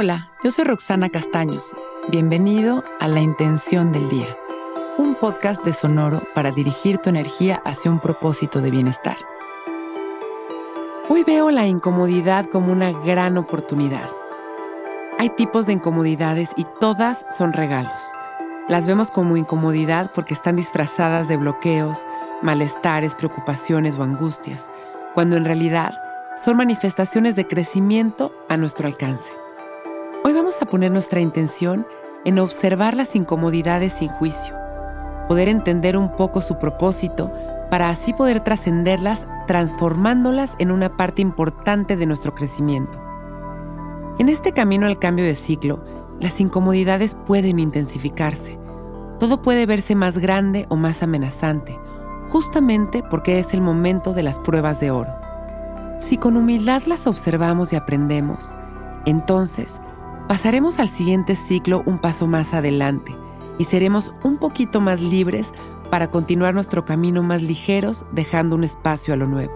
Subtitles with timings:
[0.00, 1.74] Hola, yo soy Roxana Castaños.
[2.06, 4.38] Bienvenido a La Intención del Día,
[4.96, 9.16] un podcast de Sonoro para dirigir tu energía hacia un propósito de bienestar.
[11.08, 14.08] Hoy veo la incomodidad como una gran oportunidad.
[15.18, 18.00] Hay tipos de incomodidades y todas son regalos.
[18.68, 22.06] Las vemos como incomodidad porque están disfrazadas de bloqueos,
[22.40, 24.70] malestares, preocupaciones o angustias,
[25.14, 26.00] cuando en realidad
[26.44, 29.37] son manifestaciones de crecimiento a nuestro alcance.
[30.48, 31.86] A poner nuestra intención
[32.24, 34.56] en observar las incomodidades sin juicio,
[35.28, 37.30] poder entender un poco su propósito
[37.70, 42.98] para así poder trascenderlas transformándolas en una parte importante de nuestro crecimiento.
[44.18, 45.84] En este camino al cambio de ciclo,
[46.18, 48.58] las incomodidades pueden intensificarse.
[49.20, 51.78] Todo puede verse más grande o más amenazante,
[52.30, 55.14] justamente porque es el momento de las pruebas de oro.
[56.00, 58.56] Si con humildad las observamos y aprendemos,
[59.04, 59.78] entonces
[60.28, 63.16] pasaremos al siguiente ciclo un paso más adelante
[63.56, 65.52] y seremos un poquito más libres
[65.90, 69.54] para continuar nuestro camino más ligeros dejando un espacio a lo nuevo.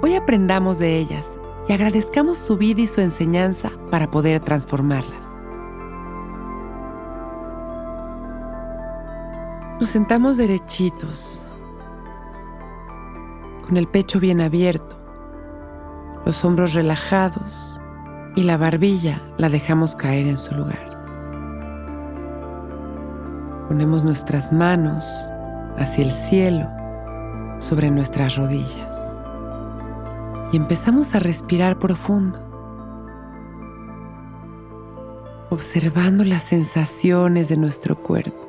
[0.00, 1.36] Hoy aprendamos de ellas
[1.68, 5.28] y agradezcamos su vida y su enseñanza para poder transformarlas.
[9.80, 11.42] Nos sentamos derechitos,
[13.66, 15.00] con el pecho bien abierto,
[16.24, 17.80] los hombros relajados
[18.40, 20.78] y la barbilla la dejamos caer en su lugar.
[23.68, 25.04] Ponemos nuestras manos
[25.76, 26.66] hacia el cielo
[27.58, 29.02] sobre nuestras rodillas
[30.52, 32.40] y empezamos a respirar profundo,
[35.50, 38.48] observando las sensaciones de nuestro cuerpo,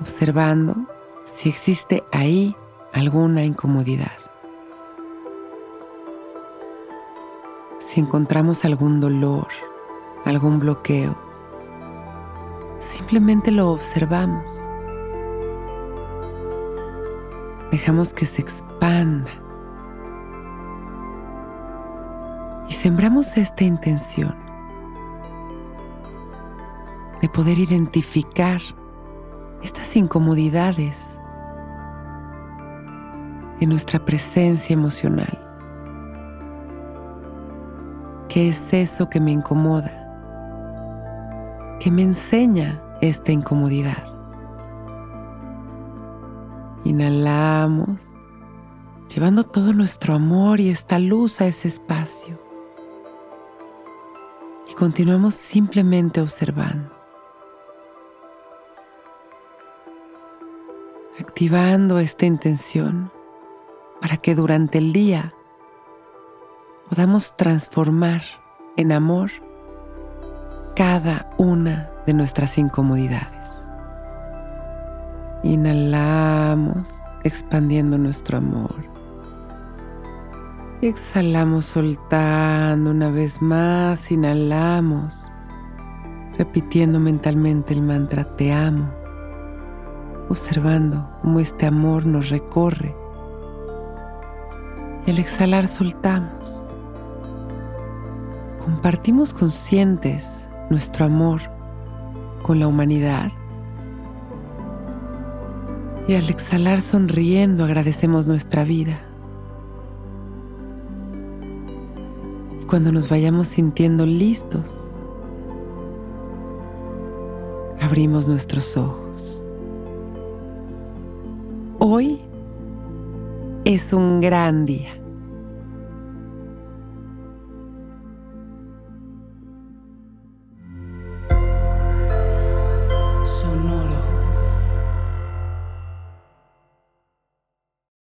[0.00, 0.76] observando
[1.24, 2.54] si existe ahí
[2.92, 4.19] alguna incomodidad.
[7.90, 9.48] Si encontramos algún dolor,
[10.24, 11.16] algún bloqueo,
[12.78, 14.62] simplemente lo observamos.
[17.72, 19.30] Dejamos que se expanda.
[22.68, 24.36] Y sembramos esta intención
[27.20, 28.60] de poder identificar
[29.64, 31.18] estas incomodidades
[33.58, 35.49] en nuestra presencia emocional.
[38.30, 39.90] ¿Qué es eso que me incomoda?
[41.80, 44.06] ¿Qué me enseña esta incomodidad?
[46.84, 48.14] Inhalamos,
[49.12, 52.40] llevando todo nuestro amor y esta luz a ese espacio.
[54.70, 56.88] Y continuamos simplemente observando.
[61.18, 63.10] Activando esta intención
[64.00, 65.34] para que durante el día
[66.90, 68.20] podamos transformar
[68.76, 69.30] en amor
[70.74, 73.68] cada una de nuestras incomodidades.
[75.44, 78.74] Inhalamos expandiendo nuestro amor.
[80.82, 84.10] Exhalamos soltando una vez más.
[84.10, 85.30] Inhalamos
[86.36, 88.90] repitiendo mentalmente el mantra te amo,
[90.28, 92.96] observando cómo este amor nos recorre.
[95.06, 96.69] Y al exhalar soltamos
[98.64, 101.40] compartimos conscientes nuestro amor
[102.42, 103.30] con la humanidad.
[106.06, 109.00] Y al exhalar sonriendo agradecemos nuestra vida.
[112.60, 114.94] Y cuando nos vayamos sintiendo listos,
[117.80, 119.44] abrimos nuestros ojos.
[121.78, 122.20] Hoy
[123.64, 124.99] es un gran día.